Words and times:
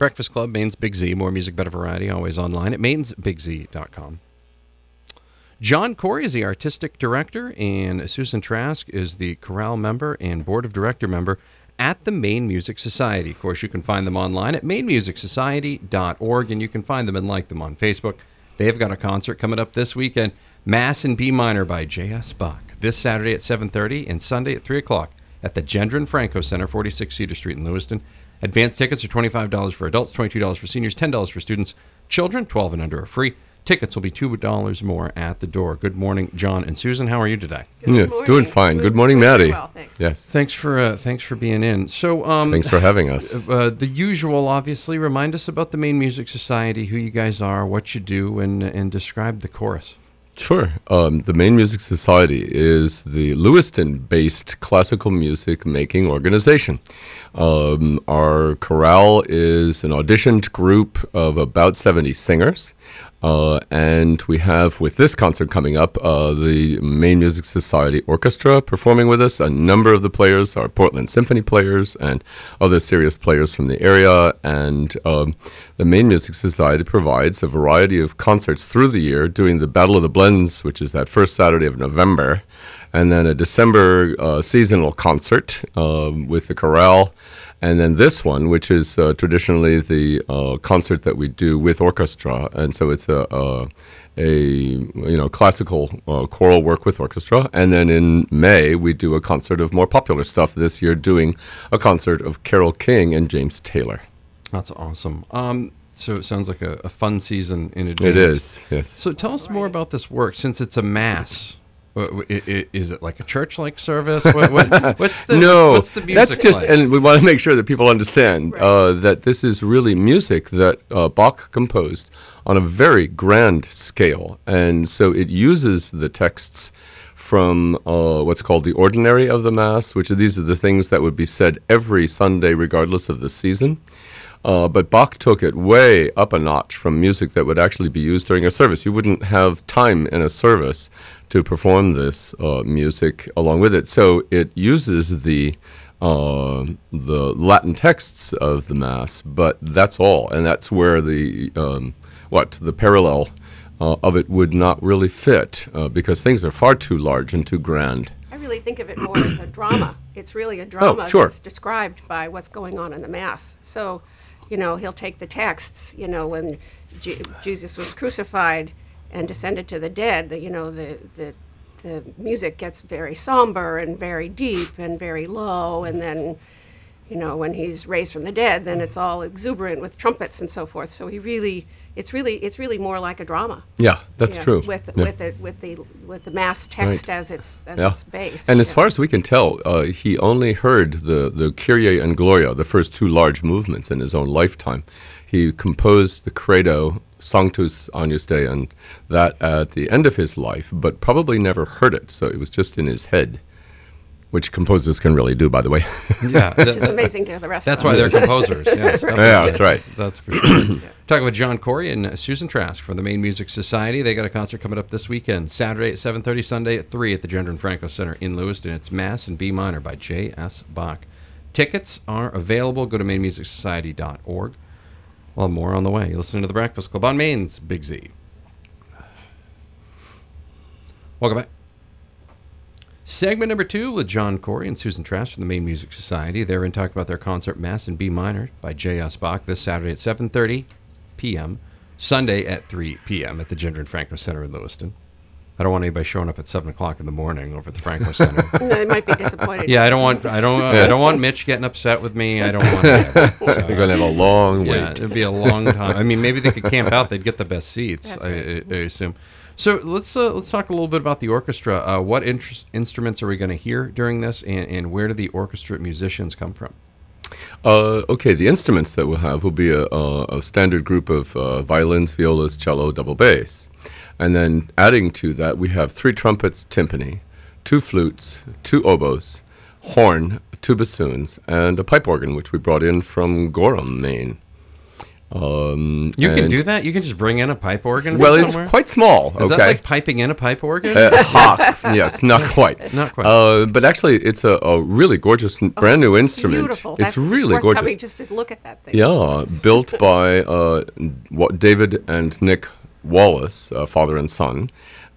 Breakfast 0.00 0.32
Club, 0.32 0.48
Maine's 0.48 0.74
Big 0.74 0.96
Z. 0.96 1.12
More 1.12 1.30
music, 1.30 1.54
better 1.54 1.68
variety, 1.68 2.08
always 2.08 2.38
online 2.38 2.72
at 2.72 2.80
mainsbigz.com. 2.80 4.20
John 5.60 5.94
Corrie 5.94 6.24
is 6.24 6.32
the 6.32 6.42
artistic 6.42 6.98
director, 6.98 7.52
and 7.58 8.08
Susan 8.08 8.40
Trask 8.40 8.88
is 8.88 9.18
the 9.18 9.34
chorale 9.34 9.76
member 9.76 10.16
and 10.18 10.42
board 10.42 10.64
of 10.64 10.72
director 10.72 11.06
member 11.06 11.38
at 11.78 12.04
the 12.04 12.10
Maine 12.12 12.48
Music 12.48 12.78
Society. 12.78 13.32
Of 13.32 13.40
course, 13.40 13.62
you 13.62 13.68
can 13.68 13.82
find 13.82 14.06
them 14.06 14.16
online 14.16 14.54
at 14.54 14.64
mainemusicsociety.org, 14.64 16.50
and 16.50 16.62
you 16.62 16.68
can 16.68 16.82
find 16.82 17.06
them 17.06 17.16
and 17.16 17.28
like 17.28 17.48
them 17.48 17.60
on 17.60 17.76
Facebook. 17.76 18.16
They've 18.56 18.78
got 18.78 18.92
a 18.92 18.96
concert 18.96 19.34
coming 19.34 19.58
up 19.58 19.74
this 19.74 19.94
weekend, 19.94 20.32
Mass 20.64 21.04
in 21.04 21.14
B 21.14 21.30
minor 21.30 21.66
by 21.66 21.84
J.S. 21.84 22.32
Bach, 22.32 22.62
this 22.80 22.96
Saturday 22.96 23.34
at 23.34 23.40
7.30 23.40 24.08
and 24.08 24.22
Sunday 24.22 24.54
at 24.54 24.64
3 24.64 24.78
o'clock 24.78 25.12
at 25.42 25.54
the 25.54 25.62
Gendron 25.62 26.08
Franco 26.08 26.40
Center, 26.40 26.66
46 26.66 27.14
Cedar 27.14 27.34
Street 27.34 27.58
in 27.58 27.64
Lewiston. 27.64 28.00
Advanced 28.42 28.78
tickets 28.78 29.04
are 29.04 29.08
$25 29.08 29.72
for 29.74 29.86
adults, 29.86 30.14
$22 30.16 30.56
for 30.56 30.66
seniors, 30.66 30.94
$10 30.94 31.30
for 31.30 31.40
students. 31.40 31.74
Children, 32.08 32.46
12 32.46 32.72
and 32.74 32.82
under, 32.82 33.00
are 33.02 33.06
free. 33.06 33.34
Tickets 33.66 33.94
will 33.94 34.00
be 34.02 34.10
$2 34.10 34.82
more 34.82 35.12
at 35.14 35.40
the 35.40 35.46
door. 35.46 35.76
Good 35.76 35.94
morning, 35.94 36.30
John 36.34 36.64
and 36.64 36.78
Susan. 36.78 37.08
How 37.08 37.20
are 37.20 37.28
you 37.28 37.36
today? 37.36 37.64
yes, 37.86 38.18
doing 38.22 38.46
fine. 38.46 38.78
Good 38.78 38.96
morning, 38.96 39.20
Maddie. 39.20 39.50
Well, 39.50 39.66
thanks. 39.68 40.00
Yes. 40.00 40.22
Thanks 40.22 40.54
for 40.54 40.78
uh, 40.78 40.96
thanks 40.96 41.22
for 41.22 41.36
being 41.36 41.62
in. 41.62 41.86
So, 41.88 42.24
um, 42.24 42.50
Thanks 42.50 42.70
for 42.70 42.80
having 42.80 43.10
us. 43.16 43.46
uh, 43.48 43.68
the 43.68 43.86
usual, 43.86 44.48
obviously. 44.48 44.96
Remind 44.96 45.34
us 45.34 45.46
about 45.46 45.72
the 45.72 45.76
Maine 45.76 45.98
Music 45.98 46.26
Society, 46.26 46.86
who 46.86 46.96
you 46.96 47.10
guys 47.10 47.42
are, 47.42 47.66
what 47.66 47.94
you 47.94 48.00
do, 48.00 48.40
and 48.40 48.62
and 48.62 48.90
describe 48.90 49.40
the 49.40 49.48
chorus. 49.48 49.98
Sure. 50.36 50.72
Um, 50.86 51.20
the 51.20 51.34
Maine 51.34 51.54
Music 51.54 51.80
Society 51.80 52.46
is 52.50 53.02
the 53.02 53.34
Lewiston-based 53.34 54.60
classical 54.60 55.10
music 55.10 55.66
making 55.66 56.06
organization. 56.06 56.78
Um, 57.34 58.00
our 58.08 58.54
chorale 58.56 59.22
is 59.28 59.84
an 59.84 59.90
auditioned 59.90 60.50
group 60.52 61.08
of 61.14 61.36
about 61.36 61.76
70 61.76 62.14
singers. 62.14 62.72
Uh, 63.22 63.60
and 63.70 64.22
we 64.22 64.38
have, 64.38 64.80
with 64.80 64.96
this 64.96 65.14
concert 65.14 65.50
coming 65.50 65.76
up, 65.76 65.98
uh, 65.98 66.32
the 66.32 66.78
Maine 66.80 67.18
Music 67.18 67.44
Society 67.44 68.00
Orchestra 68.06 68.62
performing 68.62 69.08
with 69.08 69.20
us. 69.20 69.40
A 69.40 69.50
number 69.50 69.92
of 69.92 70.02
the 70.02 70.08
players 70.10 70.56
are 70.56 70.68
Portland 70.68 71.10
Symphony 71.10 71.42
players 71.42 71.96
and 71.96 72.24
other 72.60 72.80
serious 72.80 73.18
players 73.18 73.54
from 73.54 73.66
the 73.68 73.80
area. 73.82 74.32
And 74.42 74.94
um, 75.04 75.36
the 75.76 75.84
Maine 75.84 76.08
Music 76.08 76.34
Society 76.34 76.84
provides 76.84 77.42
a 77.42 77.46
variety 77.46 78.00
of 78.00 78.16
concerts 78.16 78.68
through 78.68 78.88
the 78.88 79.00
year, 79.00 79.28
doing 79.28 79.58
the 79.58 79.68
Battle 79.68 79.96
of 79.96 80.02
the 80.02 80.08
Blends, 80.08 80.64
which 80.64 80.80
is 80.80 80.92
that 80.92 81.08
first 81.08 81.36
Saturday 81.36 81.66
of 81.66 81.76
November, 81.76 82.42
and 82.92 83.10
then 83.10 83.26
a 83.26 83.34
December 83.34 84.14
uh, 84.18 84.42
seasonal 84.42 84.92
concert 84.92 85.64
um, 85.76 86.28
with 86.28 86.48
the 86.48 86.54
chorale. 86.54 87.12
And 87.62 87.78
then 87.78 87.96
this 87.96 88.24
one, 88.24 88.48
which 88.48 88.70
is 88.70 88.98
uh, 88.98 89.12
traditionally 89.12 89.80
the 89.80 90.22
uh, 90.30 90.56
concert 90.56 91.02
that 91.02 91.18
we 91.18 91.28
do 91.28 91.58
with 91.58 91.80
orchestra, 91.82 92.48
and 92.54 92.74
so 92.74 92.88
it's 92.88 93.06
a, 93.08 93.26
a, 93.30 93.68
a 94.16 94.30
you 94.30 95.16
know 95.16 95.28
classical 95.28 95.90
uh, 96.08 96.24
choral 96.26 96.62
work 96.62 96.86
with 96.86 97.00
orchestra. 97.00 97.50
And 97.52 97.70
then 97.70 97.90
in 97.90 98.26
May 98.30 98.76
we 98.76 98.94
do 98.94 99.14
a 99.14 99.20
concert 99.20 99.60
of 99.60 99.74
more 99.74 99.86
popular 99.86 100.24
stuff. 100.24 100.54
This 100.54 100.80
year, 100.80 100.94
doing 100.94 101.36
a 101.70 101.76
concert 101.76 102.22
of 102.22 102.42
Carole 102.44 102.72
King 102.72 103.12
and 103.14 103.28
James 103.28 103.60
Taylor. 103.60 104.00
That's 104.50 104.70
awesome. 104.70 105.26
Um, 105.30 105.72
so 105.92 106.14
it 106.14 106.24
sounds 106.24 106.48
like 106.48 106.62
a, 106.62 106.80
a 106.82 106.88
fun 106.88 107.20
season 107.20 107.72
in 107.76 107.88
advance. 107.88 108.16
It 108.16 108.16
is, 108.16 108.64
yes. 108.70 108.88
So 108.88 109.12
tell 109.12 109.34
us 109.34 109.50
more 109.50 109.66
about 109.66 109.90
this 109.90 110.10
work, 110.10 110.34
since 110.34 110.60
it's 110.62 110.78
a 110.78 110.82
mass. 110.82 111.58
Wha- 111.94 112.06
wha- 112.12 112.22
i- 112.30 112.42
i- 112.46 112.66
Is 112.72 112.92
it 112.92 113.02
like 113.02 113.18
a 113.20 113.24
church-like 113.24 113.78
service? 113.78 114.24
What, 114.24 114.50
what, 114.52 114.98
what's 114.98 115.24
the 115.24 115.36
no, 115.38 115.72
What's 115.72 115.90
the 115.90 116.00
music 116.00 116.14
that's 116.14 116.38
just, 116.38 116.60
like? 116.60 116.70
and 116.70 116.90
we 116.90 116.98
want 116.98 117.18
to 117.20 117.24
make 117.24 117.40
sure 117.40 117.56
that 117.56 117.66
people 117.66 117.88
understand 117.88 118.54
uh, 118.54 118.92
that 118.92 119.22
this 119.22 119.42
is 119.42 119.62
really 119.62 119.94
music 119.94 120.50
that 120.50 120.76
uh, 120.90 121.08
Bach 121.08 121.50
composed 121.50 122.10
on 122.46 122.56
a 122.56 122.60
very 122.60 123.06
grand 123.08 123.64
scale, 123.66 124.38
and 124.46 124.88
so 124.88 125.12
it 125.12 125.28
uses 125.28 125.90
the 125.90 126.08
texts 126.08 126.72
from 127.14 127.76
uh, 127.86 128.22
what's 128.22 128.40
called 128.40 128.64
the 128.64 128.72
ordinary 128.72 129.28
of 129.28 129.42
the 129.42 129.52
mass, 129.52 129.94
which 129.94 130.10
are 130.10 130.14
these 130.14 130.38
are 130.38 130.42
the 130.42 130.56
things 130.56 130.88
that 130.88 131.02
would 131.02 131.16
be 131.16 131.26
said 131.26 131.58
every 131.68 132.06
Sunday, 132.06 132.54
regardless 132.54 133.08
of 133.08 133.20
the 133.20 133.28
season. 133.28 133.78
Uh, 134.44 134.68
but 134.68 134.88
Bach 134.88 135.18
took 135.18 135.42
it 135.42 135.54
way 135.54 136.10
up 136.12 136.32
a 136.32 136.38
notch 136.38 136.74
from 136.76 136.98
music 137.00 137.32
that 137.32 137.44
would 137.44 137.58
actually 137.58 137.90
be 137.90 138.00
used 138.00 138.26
during 138.26 138.46
a 138.46 138.50
service. 138.50 138.86
You 138.86 138.92
wouldn't 138.92 139.24
have 139.24 139.66
time 139.66 140.06
in 140.06 140.22
a 140.22 140.28
service 140.30 140.88
to 141.28 141.42
perform 141.44 141.92
this 141.92 142.34
uh, 142.40 142.62
music 142.64 143.28
along 143.36 143.60
with 143.60 143.74
it. 143.74 143.86
So 143.86 144.22
it 144.30 144.50
uses 144.56 145.22
the 145.24 145.54
uh, 146.00 146.64
the 146.90 147.34
Latin 147.36 147.74
texts 147.74 148.32
of 148.32 148.68
the 148.68 148.74
Mass, 148.74 149.20
but 149.20 149.58
that's 149.60 150.00
all, 150.00 150.30
and 150.30 150.46
that's 150.46 150.72
where 150.72 151.02
the 151.02 151.52
um, 151.56 151.94
what 152.30 152.52
the 152.52 152.72
parallel 152.72 153.28
uh, 153.82 153.96
of 154.02 154.16
it 154.16 154.30
would 154.30 154.54
not 154.54 154.82
really 154.82 155.08
fit 155.08 155.66
uh, 155.74 155.90
because 155.90 156.22
things 156.22 156.42
are 156.42 156.50
far 156.50 156.74
too 156.74 156.96
large 156.96 157.34
and 157.34 157.46
too 157.46 157.58
grand. 157.58 158.12
I 158.32 158.36
really 158.36 158.60
think 158.60 158.78
of 158.78 158.88
it 158.88 158.96
more 158.96 159.18
as 159.18 159.38
a 159.40 159.46
drama. 159.46 159.94
It's 160.14 160.34
really 160.34 160.60
a 160.60 160.64
drama 160.64 161.02
Oh, 161.02 161.06
sure. 161.06 161.24
that's 161.24 161.38
described 161.38 162.06
by 162.08 162.28
what's 162.28 162.48
going 162.48 162.78
on 162.78 162.94
in 162.94 163.02
the 163.02 163.08
Mass. 163.08 163.56
So, 163.60 164.00
you 164.50 164.56
know, 164.58 164.76
he'll 164.76 164.92
take 164.92 165.18
the 165.18 165.26
texts, 165.26 165.94
you 165.96 166.08
know, 166.08 166.26
when 166.26 166.58
Je- 167.00 167.22
Jesus 167.42 167.78
was 167.78 167.94
crucified 167.94 168.72
and 169.10 169.26
descended 169.26 169.66
to 169.68 169.78
the 169.78 169.88
dead, 169.88 170.28
the, 170.28 170.40
you 170.40 170.50
know, 170.50 170.70
the, 170.70 170.98
the, 171.14 171.34
the 171.82 172.04
music 172.18 172.58
gets 172.58 172.82
very 172.82 173.14
somber 173.14 173.78
and 173.78 173.98
very 173.98 174.28
deep 174.28 174.78
and 174.78 174.98
very 174.98 175.26
low. 175.26 175.84
And 175.84 176.02
then, 176.02 176.36
you 177.10 177.16
know, 177.16 177.36
when 177.36 177.52
he's 177.54 177.86
raised 177.88 178.12
from 178.12 178.22
the 178.24 178.30
dead, 178.32 178.64
then 178.64 178.80
it's 178.80 178.96
all 178.96 179.20
exuberant 179.22 179.80
with 179.80 179.98
trumpets 179.98 180.40
and 180.40 180.48
so 180.48 180.64
forth. 180.64 180.90
So 180.90 181.08
he 181.08 181.18
really, 181.18 181.66
it's 181.96 182.12
really, 182.12 182.34
it's 182.36 182.58
really 182.58 182.78
more 182.78 183.00
like 183.00 183.18
a 183.18 183.24
drama. 183.24 183.64
Yeah, 183.78 183.98
that's 184.16 184.36
Yeah, 184.36 184.42
true. 184.44 184.62
With 184.66 184.90
Yeah. 184.96 185.04
with 185.04 185.18
the 185.18 185.34
with 185.40 185.60
the 185.60 185.76
with 186.06 186.24
the 186.24 186.30
mass 186.30 186.66
text 186.68 187.08
Right. 187.08 187.16
as 187.18 187.30
its 187.32 187.64
as 187.66 187.78
Yeah. 187.80 187.90
its 187.90 188.04
base. 188.04 188.48
And 188.48 188.60
as 188.60 188.70
yeah. 188.70 188.74
far 188.76 188.86
as 188.86 188.96
we 188.98 189.08
can 189.08 189.22
tell, 189.22 189.58
uh, 189.64 189.82
he 189.82 190.16
only 190.18 190.52
heard 190.52 190.92
the, 191.10 191.30
the 191.34 191.50
Kyrie 191.52 191.98
and 191.98 192.16
Gloria, 192.16 192.54
the 192.54 192.64
first 192.64 192.94
two 192.94 193.08
large 193.08 193.42
movements 193.42 193.90
in 193.90 193.98
his 194.00 194.14
own 194.14 194.28
lifetime. 194.28 194.84
He 195.26 195.52
composed 195.52 196.24
the 196.24 196.30
Credo, 196.30 197.02
Sanctus 197.18 197.90
Agnus 197.94 198.24
Dei, 198.24 198.46
and 198.46 198.72
that 199.08 199.36
at 199.40 199.72
the 199.72 199.90
end 199.90 200.06
of 200.06 200.16
his 200.16 200.36
life, 200.38 200.70
but 200.72 201.00
probably 201.00 201.38
never 201.38 201.64
heard 201.64 201.94
it, 201.94 202.10
so 202.10 202.26
it 202.26 202.38
was 202.38 202.50
just 202.50 202.78
in 202.78 202.86
his 202.86 203.06
head, 203.06 203.40
which 204.30 204.52
composers 204.52 205.00
can 205.00 205.14
really 205.14 205.34
do, 205.34 205.48
by 205.50 205.60
the 205.60 205.70
way. 205.70 205.80
yeah, 206.28 206.54
which 206.54 206.66
that- 206.66 206.68
is 206.68 206.88
amazing 206.88 207.24
to 207.26 207.38
the 207.38 207.48
rest 207.48 207.66
That's 207.66 207.82
of 207.82 207.90
us. 207.90 207.96
why 207.96 208.08
they're 208.08 208.20
composers. 208.20 208.66
Yes, 208.76 209.02
yeah, 209.02 209.14
that's 209.16 209.60
right. 209.60 209.82
That's 209.96 210.20
for 210.20 210.32
sure. 210.32 210.78
Talking 211.08 211.24
with 211.24 211.34
John 211.34 211.58
Corrie 211.58 211.90
and 211.90 212.06
uh, 212.06 212.14
Susan 212.16 212.46
Trask 212.46 212.82
from 212.84 212.96
the 212.96 213.02
Maine 213.02 213.20
Music 213.20 213.48
Society. 213.50 214.00
They 214.02 214.14
got 214.14 214.24
a 214.24 214.30
concert 214.30 214.60
coming 214.60 214.78
up 214.78 214.90
this 214.90 215.08
weekend, 215.08 215.50
Saturday 215.50 215.88
at 215.90 215.96
7.30, 215.96 216.44
Sunday 216.44 216.78
at 216.78 216.88
3 216.90 217.12
at 217.14 217.22
the 217.22 217.28
Gendron 217.28 217.58
Franco 217.58 217.88
Center 217.88 218.16
in 218.20 218.36
Lewiston. 218.36 218.70
It's 218.72 218.92
Mass 218.92 219.26
in 219.26 219.34
B 219.34 219.50
minor 219.50 219.80
by 219.80 219.96
J.S. 219.96 220.62
Bach. 220.62 221.04
Tickets 221.52 222.00
are 222.06 222.30
available. 222.30 222.86
Go 222.86 222.96
to 222.98 223.02
mainemusicsociety.org. 223.04 224.54
Well, 225.34 225.48
more 225.48 225.74
on 225.74 225.82
the 225.82 225.90
way. 225.90 226.08
You're 226.10 226.18
listening 226.18 226.42
to 226.42 226.46
The 226.46 226.54
Breakfast 226.54 226.92
Club 226.92 227.04
on 227.04 227.16
Maine's 227.16 227.58
Big 227.58 227.82
Z. 227.82 228.08
Welcome 231.18 231.38
back. 231.38 231.48
Segment 233.10 233.48
number 233.48 233.64
two 233.64 233.90
with 233.90 234.06
John 234.06 234.38
Corrie 234.38 234.68
and 234.68 234.78
Susan 234.78 235.02
Trask 235.02 235.34
from 235.34 235.40
the 235.40 235.46
Maine 235.46 235.64
Music 235.64 235.92
Society. 235.92 236.44
They're 236.44 236.64
in 236.64 236.70
talk 236.70 236.92
about 236.92 237.08
their 237.08 237.18
concert 237.18 237.58
Mass 237.58 237.88
in 237.88 237.96
B 237.96 238.08
minor 238.08 238.50
by 238.60 238.72
J.S. 238.72 239.16
Bach 239.16 239.46
this 239.46 239.60
Saturday 239.60 239.90
at 239.90 239.96
7.30 239.96 240.64
p.m., 241.16 241.58
Sunday 241.96 242.46
at 242.46 242.68
3 242.68 242.98
p.m. 243.06 243.40
at 243.40 243.48
the 243.48 243.56
Gendron 243.56 243.88
Franco 243.88 244.14
Center 244.14 244.44
in 244.44 244.52
Lewiston. 244.52 244.94
I 245.58 245.64
don't 245.64 245.72
want 245.72 245.82
anybody 245.82 246.04
showing 246.04 246.28
up 246.28 246.38
at 246.38 246.46
7 246.46 246.70
o'clock 246.70 247.00
in 247.00 247.06
the 247.06 247.10
morning 247.10 247.52
over 247.52 247.70
at 247.70 247.74
the 247.74 247.82
Franco 247.82 248.12
Center. 248.12 248.42
they 248.60 248.84
might 248.84 249.04
be 249.04 249.14
disappointed. 249.14 249.68
yeah, 249.68 249.82
I 249.82 249.90
don't 249.90 250.02
want 250.02 250.24
I 250.24 250.40
don't 250.40 250.62
I 250.62 250.86
don't 250.86 251.00
want 251.00 251.18
Mitch 251.18 251.46
getting 251.46 251.64
upset 251.64 252.00
with 252.00 252.14
me. 252.14 252.42
I 252.42 252.52
don't 252.52 252.62
want 252.64 252.82
that. 252.82 253.34
So, 253.40 253.66
You're 253.66 253.76
going 253.76 253.88
to 253.88 253.96
have 253.96 254.00
a 254.00 254.06
long 254.06 254.64
yeah, 254.66 254.90
wait. 254.90 255.00
it'd 255.00 255.12
be 255.12 255.22
a 255.22 255.30
long 255.32 255.64
time. 255.64 255.96
I 255.96 256.04
mean, 256.04 256.22
maybe 256.22 256.38
they 256.38 256.52
could 256.52 256.64
camp 256.64 256.92
out. 256.92 257.10
They'd 257.10 257.24
get 257.24 257.38
the 257.38 257.44
best 257.44 257.72
seats. 257.72 258.08
That's 258.08 258.24
I, 258.24 258.30
right. 258.30 258.64
I, 258.70 258.74
I 258.74 258.78
assume. 258.78 259.16
So 259.60 259.78
let's 259.84 260.16
uh, 260.16 260.32
let's 260.32 260.50
talk 260.50 260.70
a 260.70 260.72
little 260.72 260.88
bit 260.88 261.02
about 261.02 261.20
the 261.20 261.28
orchestra. 261.28 261.80
Uh, 261.86 262.00
what 262.00 262.22
instruments 262.22 263.22
are 263.22 263.26
we 263.26 263.36
going 263.36 263.50
to 263.50 263.56
hear 263.56 263.88
during 263.88 264.22
this, 264.22 264.42
and, 264.44 264.66
and 264.70 264.90
where 264.90 265.06
do 265.06 265.12
the 265.12 265.28
orchestra 265.28 265.78
musicians 265.78 266.34
come 266.34 266.54
from? 266.54 266.72
Uh, 267.62 268.00
okay, 268.08 268.32
the 268.32 268.48
instruments 268.48 268.94
that 268.94 269.06
we'll 269.06 269.18
have 269.18 269.44
will 269.44 269.50
be 269.50 269.70
a, 269.70 269.84
a, 269.92 270.38
a 270.38 270.40
standard 270.40 270.82
group 270.82 271.10
of 271.10 271.36
uh, 271.36 271.60
violins, 271.60 272.14
violas, 272.14 272.56
cello, 272.56 272.90
double 272.90 273.14
bass. 273.14 273.68
And 274.18 274.34
then 274.34 274.70
adding 274.78 275.10
to 275.10 275.34
that, 275.34 275.58
we 275.58 275.68
have 275.68 275.92
three 275.92 276.14
trumpets, 276.14 276.64
timpani, 276.64 277.20
two 277.62 277.82
flutes, 277.82 278.44
two 278.62 278.82
oboes, 278.84 279.42
horn, 279.82 280.40
two 280.62 280.74
bassoons, 280.74 281.38
and 281.46 281.78
a 281.78 281.84
pipe 281.84 282.08
organ, 282.08 282.34
which 282.34 282.50
we 282.50 282.58
brought 282.58 282.82
in 282.82 283.02
from 283.02 283.50
Gorham, 283.50 284.00
Maine. 284.00 284.38
Um, 285.32 286.10
You 286.16 286.34
can 286.34 286.48
do 286.48 286.62
that. 286.64 286.84
You 286.84 286.92
can 286.92 287.02
just 287.02 287.16
bring 287.16 287.38
in 287.38 287.50
a 287.50 287.54
pipe 287.54 287.86
organ. 287.86 288.18
Well, 288.18 288.34
from 288.34 288.42
it's 288.42 288.52
somewhere? 288.52 288.68
quite 288.68 288.88
small. 288.88 289.28
Is 289.38 289.46
okay. 289.46 289.56
that 289.56 289.66
like 289.68 289.82
piping 289.82 290.18
in 290.18 290.30
a 290.30 290.34
pipe 290.34 290.64
organ? 290.64 290.96
Uh, 290.96 291.10
ha, 291.14 291.92
yes, 291.94 292.22
not 292.22 292.42
quite. 292.50 292.92
Not 293.00 293.12
quite. 293.14 293.26
Uh, 293.26 293.66
but 293.66 293.84
actually, 293.84 294.16
it's 294.16 294.44
a, 294.44 294.58
a 294.62 294.80
really 294.82 295.18
gorgeous, 295.18 295.62
n- 295.62 295.68
brand 295.68 296.00
new 296.00 296.16
instrument. 296.16 296.62
Beautiful. 296.62 296.92
It's 296.92 297.14
That's, 297.14 297.18
really 297.18 297.54
worth 297.54 297.62
gorgeous. 297.62 297.80
Coming 297.80 297.98
just 297.98 298.16
to 298.18 298.34
look 298.34 298.50
at 298.50 298.62
that 298.64 298.82
thing. 298.82 298.96
Yeah, 298.96 299.44
built 299.62 299.96
by 300.00 300.40
uh, 300.40 300.84
Wa- 301.30 301.48
David 301.48 302.02
and 302.08 302.40
Nick 302.42 302.66
Wallace, 303.04 303.70
uh, 303.70 303.86
father 303.86 304.16
and 304.16 304.28
son. 304.28 304.70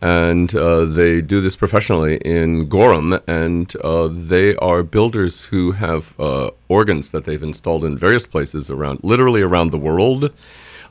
And 0.03 0.53
uh, 0.53 0.83
they 0.83 1.21
do 1.21 1.39
this 1.39 1.55
professionally 1.55 2.17
in 2.17 2.67
Gorham, 2.67 3.17
and 3.25 3.73
uh, 3.81 4.09
they 4.11 4.53
are 4.57 4.83
builders 4.83 5.45
who 5.45 5.71
have 5.71 6.13
uh, 6.19 6.49
organs 6.67 7.11
that 7.11 7.23
they've 7.23 7.41
installed 7.41 7.85
in 7.85 7.97
various 7.97 8.27
places 8.27 8.69
around, 8.69 8.99
literally 9.01 9.41
around 9.41 9.71
the 9.71 9.77
world. 9.77 10.33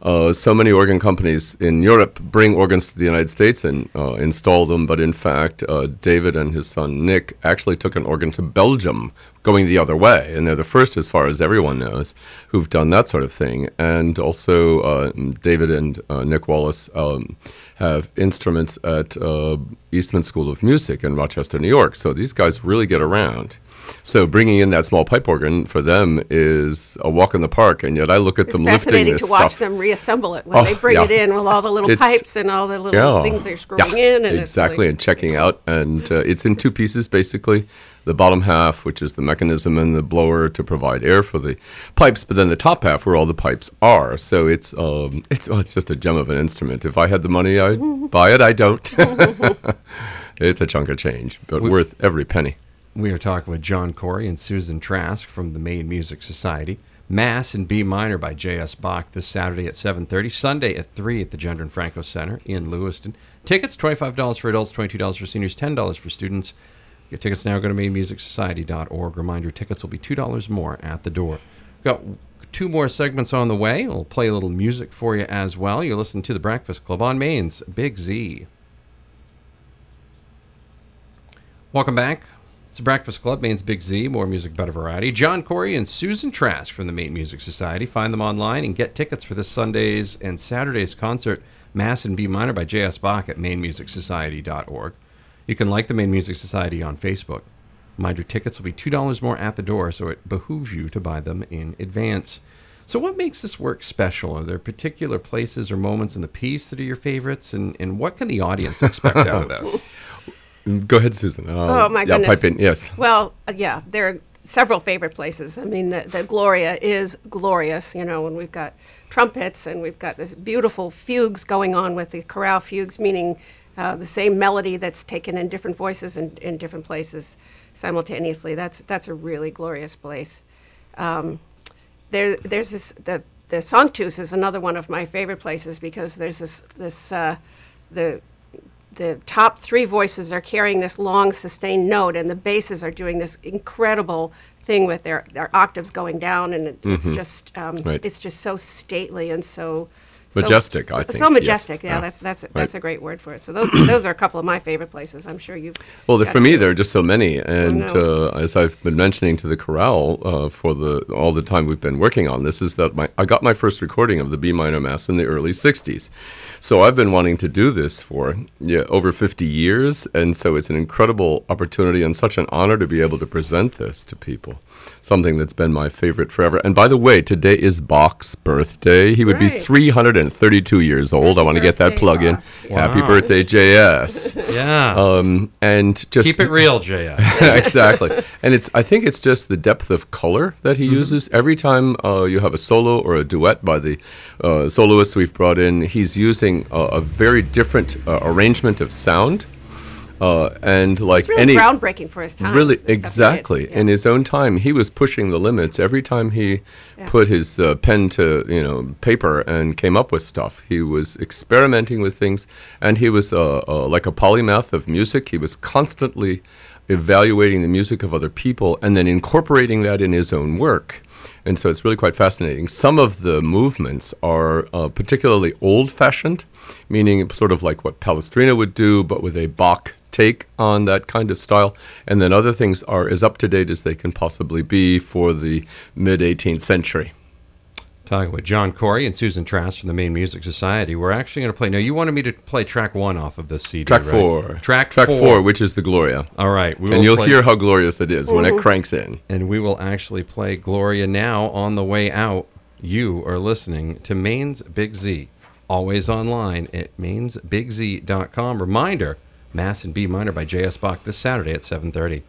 Uh, 0.03 0.33
so 0.33 0.53
many 0.53 0.73
organ 0.73 0.99
companies 0.99 1.55
in 1.61 1.81
Europe 1.81 2.19
bring 2.21 2.57
organs 2.57 2.89
to 2.89 2.99
the 2.99 3.05
United 3.05 3.31
States 3.31 3.65
and 3.65 3.89
uh, 3.95 4.15
install 4.15 4.67
them, 4.67 4.85
but 4.85 4.99
in 4.99 5.13
fact, 5.13 5.63
uh, 5.69 5.87
David 6.01 6.35
and 6.37 6.53
his 6.53 6.67
son 6.67 7.07
Nick 7.07 7.39
actually 7.45 7.77
took 7.77 7.95
an 7.95 8.05
organ 8.05 8.33
to 8.33 8.43
Belgium, 8.43 9.13
going 9.45 9.67
the 9.67 9.79
other 9.79 9.97
way, 9.97 10.35
and 10.35 10.47
they're 10.47 10.57
the 10.57 10.65
first, 10.65 10.97
as 10.97 11.09
far 11.09 11.29
as 11.29 11.41
everyone 11.41 11.79
knows, 11.79 12.17
who've 12.49 12.69
done 12.69 12.91
that 12.91 13.09
sort 13.09 13.23
of 13.23 13.31
thing. 13.31 13.69
And 13.79 14.19
also, 14.19 14.81
uh, 14.81 15.13
David 15.41 15.71
and 15.71 16.01
uh, 16.11 16.25
Nick 16.25 16.49
Wallace 16.49 16.91
um, 16.97 17.37
have 17.77 18.11
instruments 18.17 18.79
at 18.83 19.17
uh, 19.17 19.57
Eastman 19.93 20.25
School 20.25 20.51
of 20.51 20.65
Music 20.65 21.05
in 21.05 21.15
Rochester, 21.15 21.61
New 21.61 21.69
York. 21.69 21.95
So 21.95 22.13
these 22.13 22.33
guys 22.33 22.65
really 22.65 22.87
get 22.87 23.01
around. 23.01 23.59
So 24.05 24.27
bringing 24.27 24.59
in 24.61 24.71
that 24.71 24.85
small 24.85 25.05
pipe 25.05 25.29
organ 25.29 25.65
for 25.65 25.81
them 25.81 26.21
is 26.29 26.99
a 27.03 27.11
walk 27.11 27.35
in 27.35 27.41
the 27.41 27.49
park, 27.49 27.83
and 27.83 27.97
yet 27.97 28.11
I 28.11 28.17
look 28.17 28.39
at 28.39 28.47
It's 28.47 28.57
them 28.57 28.65
lifting 28.65 28.73
this 28.73 28.73
stuff. 28.73 28.83
fascinating 28.85 29.13
this 29.13 29.23
to 29.27 29.31
watch 29.31 29.57
them 29.59 29.79
reassemble 29.79 30.35
it 30.35 30.47
when 30.47 30.59
Oh, 30.59 30.65
they 30.65 30.75
bring 30.75 30.97
yeah. 30.97 31.05
it 31.05 31.11
in 31.11 31.35
with 31.35 31.47
all 31.47 31.63
the 31.63 31.71
little 31.71 31.91
It's- 31.91 31.99
pipes 32.07 32.35
and 32.37 32.51
all 32.51 32.67
the 32.67 32.79
little 32.79 33.23
things 33.23 33.45
they're 33.45 33.57
screwing 33.57 33.97
in. 33.97 34.25
And 34.25 34.39
it's 34.39 34.53
exactly, 34.53 34.79
really- 34.85 34.91
and 34.91 34.99
checking 35.01 35.37
out, 35.37 35.61
and 35.67 36.11
uh, 36.11 36.17
it's 36.17 36.45
in 36.45 36.57
two 36.57 36.71
pieces 36.71 37.07
basically. 37.09 37.67
The 38.05 38.15
bottom 38.15 38.41
half, 38.41 38.85
which 38.85 39.01
is 39.01 39.13
the 39.13 39.23
mechanism 39.23 39.79
and 39.79 39.95
the 39.95 40.03
blower 40.03 40.49
to 40.49 40.65
provide 40.65 41.05
air 41.05 41.23
for 41.23 41.39
the 41.39 41.57
pipes, 41.95 42.25
but 42.25 42.37
then 42.37 42.49
the 42.49 42.57
top 42.57 42.83
half, 42.83 43.07
where 43.07 43.15
all 43.15 43.27
the 43.27 43.33
pipes 43.33 43.71
are. 43.81 44.17
So 44.17 44.49
it's 44.49 44.75
um, 44.77 45.23
it's 45.31 45.49
oh, 45.49 45.59
it's 45.59 45.73
just 45.75 45.89
a 45.89 45.95
gem 45.95 46.17
of 46.17 46.29
an 46.29 46.37
instrument. 46.37 46.85
If 46.85 46.99
I 46.99 47.07
had 47.07 47.23
the 47.23 47.29
money, 47.29 47.61
I'd 47.61 47.79
buy 48.11 48.33
it. 48.35 48.41
I 48.41 48.53
don't. 48.55 48.91
it's 50.41 50.61
a 50.61 50.67
chunk 50.67 50.89
of 50.89 50.97
change, 50.97 51.39
but 51.47 51.63
worth 51.63 51.95
every 52.03 52.25
penny. 52.25 52.57
We 52.95 53.11
are 53.11 53.19
talking 53.19 53.51
with 53.51 53.63
John 53.63 53.95
Corrie 53.95 54.29
and 54.29 54.39
Susan 54.39 54.79
Trask 54.79 55.27
from 55.27 55.55
the 55.55 55.59
Maine 55.59 55.89
Music 55.89 56.23
Society. 56.23 56.79
Mass 57.09 57.55
in 57.55 57.65
B 57.65 57.83
minor 57.83 58.19
by 58.19 58.35
J.S. 58.35 58.75
Bach 58.75 59.13
this 59.13 59.27
Saturday 59.27 59.67
at 59.67 59.73
7:30, 59.73 60.31
Sunday 60.31 60.75
at 60.77 60.95
3 60.95 61.23
at 61.23 61.31
the 61.31 61.39
Gendron 61.39 61.71
Franco 61.71 62.03
Center 62.03 62.41
in 62.45 62.71
Lewiston. 62.71 63.17
Tickets 63.47 63.79
$25 63.79 64.39
for 64.39 64.51
adults, 64.51 64.73
$22 64.73 65.17
for 65.17 65.25
seniors, 65.25 65.57
$10 65.57 65.97
for 65.97 66.11
students. 66.11 66.53
Get 67.11 67.23
tickets 67.23 67.47
now. 67.47 67.59
Go 67.59 67.69
to 67.69 67.75
mainemusicsociety.org. 67.75 69.17
Reminder: 69.17 69.51
tickets 69.51 69.83
will 69.83 69.91
be 69.91 69.99
$2 69.99 70.51
more 70.51 70.79
at 70.83 71.03
the 71.03 71.11
door. 71.11 71.39
Got 71.85 72.03
two 72.53 72.69
more 72.69 72.91
segments 72.91 73.33
on 73.33 73.49
the 73.49 73.57
way. 73.57 73.87
We'll 73.87 74.05
play 74.05 74.29
a 74.29 74.35
little 74.35 74.51
music 74.51 74.93
for 74.93 75.17
you 75.17 75.25
as 75.31 75.57
well. 75.57 75.83
You 75.83 75.97
listen 75.97 76.21
to 76.21 76.35
the 76.35 76.41
Breakfast 76.41 76.85
Club 76.85 77.01
on 77.01 77.19
Maine's 77.19 77.63
Big 77.63 77.99
Z. 77.99 78.47
Welcome 81.73 81.95
back. 81.95 82.25
It's 82.73 82.81
Breakfast 82.81 83.21
Club, 83.21 83.43
Maine's 83.43 83.61
Big 83.61 83.83
Z, 83.83 84.09
more 84.09 84.27
music, 84.27 84.57
better 84.57 84.73
variety. 84.73 85.13
John 85.13 85.43
Corrie 85.43 85.77
and 85.77 85.87
Susan 85.87 86.31
Trask 86.31 86.73
from 86.73 86.87
the 86.87 86.93
Maine 86.95 87.13
Music 87.13 87.43
Society. 87.43 87.85
Find 87.85 88.15
them 88.15 88.23
online 88.23 88.65
and 88.65 88.75
get 88.75 88.95
tickets 88.95 89.25
for 89.25 89.35
this 89.35 89.47
Sunday's 89.47 90.17
and 90.23 90.41
Saturday's 90.41 90.95
concert, 90.95 91.43
Mass 91.75 92.07
in 92.07 92.17
B 92.17 92.27
minor 92.27 92.55
by 92.55 92.65
J.S. 92.65 92.97
Bach 92.97 93.29
at 93.29 93.37
mainemusicsociety.org. 93.37 94.95
You 95.47 95.55
can 95.55 95.69
like 95.69 95.87
the 95.87 95.93
Maine 95.93 96.11
Music 96.11 96.35
Society 96.35 96.83
on 96.83 96.97
Facebook. 96.97 97.43
Mind 97.99 98.17
your 98.17 98.25
tickets 98.25 98.59
will 98.59 98.65
be 98.65 98.73
$2 98.73 99.21
more 99.21 99.37
at 99.37 99.57
the 99.57 99.63
door, 99.63 99.93
so 99.93 100.09
it 100.09 100.27
behooves 100.27 100.73
you 100.73 100.85
to 100.85 100.99
buy 100.99 101.21
them 101.21 101.45
in 101.51 101.77
advance. 101.79 102.41
So, 102.87 102.99
what 102.99 103.19
makes 103.19 103.43
this 103.43 103.61
work 103.61 103.83
special? 103.83 104.39
Are 104.39 104.45
there 104.45 104.59
particular 104.59 105.19
places 105.19 105.71
or 105.71 105.77
moments 105.77 106.17
in 106.17 106.23
the 106.23 106.27
piece 106.27 106.71
that 106.71 106.81
are 106.81 106.85
your 106.85 106.97
favorites? 106.97 107.53
And, 107.53 107.77
and 107.79 107.99
what 107.99 108.17
can 108.17 108.29
the 108.29 108.41
audience 108.41 108.83
expect 108.83 109.19
out 109.19 109.43
of 109.43 109.49
this? 109.51 109.83
Go 110.87 110.97
ahead, 110.99 111.15
Susan. 111.15 111.49
Uh, 111.49 111.87
Oh 111.87 111.89
my 111.89 112.01
yeah, 112.03 112.19
goodness! 112.19 112.41
pipe 112.41 112.53
in. 112.53 112.59
Yes. 112.59 112.97
Well, 112.97 113.35
uh, 113.49 113.53
yeah, 113.57 113.83
there 113.89 114.09
are 114.09 114.19
several 114.45 114.81
favorite 114.81 115.15
places. 115.15 115.59
I 115.59 115.65
mean, 115.65 115.91
the, 115.91 116.01
the 116.09 116.25
Gloria 116.25 116.79
is 116.81 117.17
glorious, 117.29 117.95
you 117.95 118.05
know, 118.05 118.27
and 118.27 118.37
we've 118.37 118.53
got 118.53 118.75
trumpets 119.09 119.67
and 119.67 119.83
we've 119.83 119.99
got 119.99 120.17
this 120.17 120.35
beautiful 120.35 120.91
fugues 120.91 121.45
going 121.45 121.75
on 121.75 121.95
with 121.95 122.11
the 122.11 122.23
chorale 122.23 122.61
fugues, 122.61 122.99
meaning 122.99 123.37
uh, 123.77 123.97
the 123.97 124.07
same 124.07 124.39
melody 124.39 124.77
that's 124.77 125.03
taken 125.03 125.37
in 125.37 125.49
different 125.49 125.77
voices 125.77 126.17
and 126.17 126.39
in 126.41 126.57
different 126.59 126.85
places 126.85 127.37
simultaneously. 127.73 128.55
That's 128.55 128.81
that's 128.83 129.09
a 129.09 129.15
really 129.15 129.51
glorious 129.51 129.97
place. 129.97 130.43
Um, 130.97 131.41
there, 132.11 132.37
there's 132.37 132.71
this 132.71 132.93
the 132.93 133.23
the 133.49 133.61
Sanctus 133.63 134.19
is 134.19 134.33
another 134.33 134.61
one 134.61 134.77
of 134.77 134.89
my 134.89 135.05
favorite 135.07 135.41
places 135.41 135.79
because 135.79 136.17
there's 136.17 136.39
this 136.39 136.61
this 136.77 137.13
uh, 137.13 137.37
the 137.91 138.21
the 138.97 139.21
top 139.27 139.59
three 139.59 139.85
voices 139.85 140.33
are 140.33 140.41
carrying 140.41 140.81
this 140.81 140.99
long 140.99 141.33
sustained 141.33 141.89
note, 141.89 142.17
and 142.17 142.29
the 142.31 142.35
basses 142.35 142.83
are 142.85 142.91
doing 142.91 143.19
this 143.19 143.39
incredible 143.43 144.33
thing 144.57 144.87
with 144.87 145.03
their, 145.03 145.25
their 145.33 145.55
octaves 145.55 145.91
going 145.91 146.19
down, 146.19 146.53
and 146.53 146.67
it, 146.69 146.79
it's 146.85 147.09
just 147.11 147.57
um, 147.59 147.77
Right. 147.77 148.05
it's 148.05 148.21
just 148.21 148.41
so 148.41 148.57
stately 148.57 149.31
and 149.31 149.45
so. 149.45 149.89
So- 150.33 150.41
Majestic, 150.41 150.85
I 150.91 150.97
so, 150.99 151.03
think, 151.05 151.13
So 151.13 151.25
yes. 151.25 151.33
majestic, 151.33 151.83
yeah. 151.83 151.95
Yeah. 151.97 152.01
That's 152.01 152.19
that's 152.19 152.41
that's 152.43 152.55
Right. 152.55 152.75
a 152.75 152.81
great 152.81 153.03
word 153.03 153.21
for 153.21 153.35
it. 153.35 153.41
So 153.43 153.53
those 153.53 153.71
those 153.87 154.07
are 154.07 154.11
a 154.11 154.15
couple 154.15 154.41
of 154.41 154.47
my 154.47 154.59
favorite 154.59 154.91
places. 154.91 155.27
I'm 155.27 155.39
sure 155.39 155.57
you've. 155.57 155.77
Well, 156.07 156.19
for 156.25 156.41
me, 156.41 156.57
there 156.57 156.71
are 156.71 156.75
just 156.75 156.91
so 156.93 157.03
many, 157.03 157.39
and 157.39 157.81
know. 157.93 158.31
uh, 158.35 158.39
as 158.39 158.57
I've 158.57 158.83
been 158.83 158.97
mentioning 158.97 159.37
to 159.39 159.47
the 159.47 159.57
chorale 159.57 160.19
uh, 160.25 160.49
for 160.49 160.75
the 160.75 161.01
all 161.15 161.33
the 161.33 161.43
time 161.43 161.67
we've 161.67 161.81
been 161.81 161.99
working 161.99 162.29
on 162.29 162.45
this, 162.45 162.63
is 162.63 162.77
that 162.77 162.95
my 162.95 163.09
I 163.19 163.25
got 163.27 163.43
my 163.43 163.53
first 163.53 163.83
recording 163.83 164.21
of 164.21 164.31
the 164.31 164.39
B 164.39 164.53
minor 164.53 164.81
mass 164.81 165.09
in 165.09 165.17
the 165.19 165.27
early 165.27 165.51
'60s, 165.53 166.09
so 166.61 166.83
I've 166.83 166.97
been 166.97 167.13
wanting 167.13 167.37
to 167.39 167.49
do 167.49 167.71
this 167.71 168.01
for 168.03 168.35
yeah 168.61 168.85
over 168.89 169.13
50 169.13 169.45
years, 169.45 170.07
and 170.15 170.35
so 170.37 170.57
it's 170.57 170.71
an 170.71 170.77
incredible 170.77 171.45
opportunity 171.49 172.03
and 172.03 172.17
such 172.17 172.39
an 172.39 172.47
honor 172.49 172.79
to 172.79 172.87
be 172.87 173.01
able 173.03 173.19
to 173.19 173.27
present 173.27 173.75
this 173.75 174.03
to 174.05 174.17
people. 174.17 174.61
Something 175.05 175.37
that's 175.37 175.53
been 175.53 175.73
my 175.73 175.89
favorite 175.89 176.31
forever. 176.31 176.61
And 176.65 176.77
by 176.77 176.87
the 176.87 176.97
way, 176.97 177.23
today 177.23 177.55
is 177.59 177.81
Bach's 177.81 178.37
birthday. 178.37 179.15
He 179.15 179.25
would 179.25 179.39
be 179.39 179.49
332 179.49 180.81
years 180.81 181.13
old. 181.13 181.39
I 181.39 181.43
want 181.43 181.57
to 181.57 181.61
get 181.61 181.77
that 181.79 181.91
birthday, 181.91 181.99
plug 181.99 182.23
in. 182.23 182.35
Bach. 182.37 182.45
Happy 182.71 183.01
birthday, 183.01 183.43
JS. 183.43 184.53
Yeah. 184.53 184.95
Um, 184.97 185.51
and 185.61 185.95
just 186.11 186.27
Keep 186.27 186.41
it 186.41 186.51
real, 186.51 186.79
J.S. 186.79 187.43
exactly. 187.67 188.11
And 188.43 188.53
it's 188.55 188.71
I 188.75 188.83
think 188.83 189.05
it's 189.05 189.19
just 189.19 189.49
the 189.49 189.57
depth 189.57 189.91
of 189.91 190.11
color 190.11 190.55
that 190.63 190.77
he 190.77 190.85
uses. 190.85 191.29
Every 191.33 191.57
time 191.57 191.97
uh, 192.05 192.25
you 192.25 192.41
have 192.41 192.53
a 192.53 192.59
solo 192.59 193.01
or 193.01 193.17
a 193.17 193.25
duet 193.25 193.65
by 193.65 193.79
the 193.79 193.99
uh, 194.43 194.69
soloist 194.69 195.17
we've 195.17 195.33
brought 195.33 195.59
in, 195.59 195.83
he's 195.83 196.17
using 196.17 196.67
a, 196.71 196.81
a 196.81 197.01
very 197.01 197.41
different 197.43 197.97
uh, 198.07 198.19
arrangement 198.23 198.81
of 198.81 198.93
sound. 198.93 199.47
Uh, 200.23 200.57
and 200.63 201.01
like 201.01 201.27
really 201.29 201.43
any 201.43 201.55
groundbreaking 201.57 202.09
for 202.09 202.23
his 202.23 202.35
time. 202.37 202.55
really 202.55 202.77
the 202.77 202.83
stuff 202.83 202.89
he 202.89 202.95
did. 202.95 203.05
exactly 203.05 203.63
Yeah. 203.71 203.81
in 203.81 203.87
his 203.89 204.05
own 204.13 204.23
time 204.23 204.55
he 204.67 204.73
was 204.73 204.89
pushing 205.03 205.27
the 205.35 205.41
limits 205.49 205.81
every 205.81 206.03
time 206.13 206.31
he 206.31 206.61
put 207.15 207.27
his 207.37 207.59
uh, 207.59 207.75
pen 207.87 208.09
to 208.11 208.25
you 208.57 208.63
know 208.67 208.95
paper 209.01 209.41
and 209.55 209.77
came 209.77 209.97
up 210.01 210.13
with 210.13 210.23
stuff 210.23 210.53
he 210.69 210.81
was 210.81 211.09
experimenting 211.27 212.01
with 212.05 212.15
things 212.15 212.47
and 212.81 212.99
he 212.99 213.09
was 213.17 213.33
uh, 213.33 213.63
uh, 213.67 213.87
like 213.95 214.07
a 214.07 214.13
polymath 214.13 214.73
of 214.73 214.83
music 214.87 215.23
he 215.31 215.39
was 215.39 215.57
constantly 215.57 216.35
evaluating 216.89 217.61
the 217.63 217.73
music 217.79 218.03
of 218.05 218.11
other 218.15 218.29
people 218.45 218.79
and 218.83 218.97
then 218.97 219.07
incorporating 219.09 219.83
that 219.83 220.01
in 220.01 220.13
his 220.13 220.33
own 220.33 220.51
work 220.59 221.03
and 221.45 221.59
so 221.59 221.69
it's 221.71 221.85
really 221.85 221.97
quite 222.05 222.15
fascinating. 222.17 222.69
Some 222.69 222.99
of 223.01 223.23
the 223.23 223.43
movements 223.43 224.15
are 224.23 224.69
uh, 224.73 224.89
particularly 224.89 225.53
old 225.61 225.91
fashioned, 225.91 226.45
meaning 226.89 227.29
sort 227.31 227.51
of 227.53 227.63
like 227.65 227.85
what 227.85 227.99
Palestrina 228.01 228.57
would 228.57 228.75
do, 228.75 229.03
but 229.03 229.23
with 229.25 229.37
a 229.37 229.47
Bach 229.47 229.95
take 230.13 230.47
on 230.59 230.85
that 230.85 231.07
kind 231.09 231.31
of 231.31 231.39
style. 231.39 231.75
And 232.07 232.21
then 232.23 232.33
other 232.33 232.53
things 232.53 232.83
are 232.85 233.09
as 233.09 233.23
up 233.23 233.39
to 233.39 233.49
date 233.49 233.71
as 233.71 233.83
they 233.83 233.95
can 233.95 234.13
possibly 234.13 234.63
be 234.63 234.99
for 235.01 235.33
the 235.33 235.65
mid 235.97 236.21
18th 236.21 236.61
century. 236.63 237.13
Talking 238.05 238.33
with 238.33 238.45
John 238.45 238.73
Corrie 238.73 239.07
and 239.07 239.17
Susan 239.17 239.45
Trask 239.45 239.79
from 239.81 239.87
the 239.87 239.95
Maine 239.95 240.13
Music 240.13 240.45
Society. 240.45 240.95
We're 240.95 241.13
actually 241.13 241.43
going 241.43 241.53
to 241.55 241.57
play. 241.57 241.71
Now, 241.71 241.79
you 241.79 241.95
wanted 241.95 242.13
me 242.13 242.21
to 242.23 242.33
play 242.33 242.63
track 242.63 242.95
one 242.95 243.17
off 243.17 243.39
of 243.39 243.49
this 243.49 243.63
CD. 243.63 243.85
Track 243.85 244.03
right? 244.03 244.11
four. 244.11 244.43
Track, 244.61 244.91
Track 244.91 245.07
four. 245.09 245.19
four, 245.19 245.43
which 245.43 245.61
is 245.63 245.75
the 245.75 245.83
Gloria. 245.83 246.27
All 246.37 246.51
right. 246.51 246.79
We 246.79 246.93
and 246.95 247.03
you'll 247.03 247.17
play- 247.17 247.29
hear 247.29 247.43
how 247.43 247.55
glorious 247.55 248.01
it 248.03 248.13
is 248.13 248.31
when 248.31 248.45
it 248.45 248.59
cranks 248.59 248.93
in. 248.93 249.21
and 249.31 249.49
we 249.49 249.59
will 249.61 249.81
actually 249.81 250.25
play 250.25 250.57
Gloria 250.57 251.07
now 251.07 251.47
on 251.51 251.75
the 251.75 251.85
way 251.85 252.11
out. 252.11 252.47
You 252.83 253.25
are 253.25 253.39
listening 253.39 254.01
to 254.01 254.15
Maine's 254.17 254.61
Big 254.63 254.95
Z, 254.97 255.29
always 255.69 256.09
online 256.11 256.67
at 256.75 256.95
mainsbigz.com. 256.99 258.61
Reminder, 258.61 259.17
Mass 259.55 259.85
in 259.85 259.93
B 259.93 260.07
minor 260.07 260.33
by 260.33 260.45
J.S. 260.45 260.77
Bach 260.77 261.05
this 261.05 261.17
Saturday 261.17 261.53
at 261.53 261.61
7.30. 261.61 262.23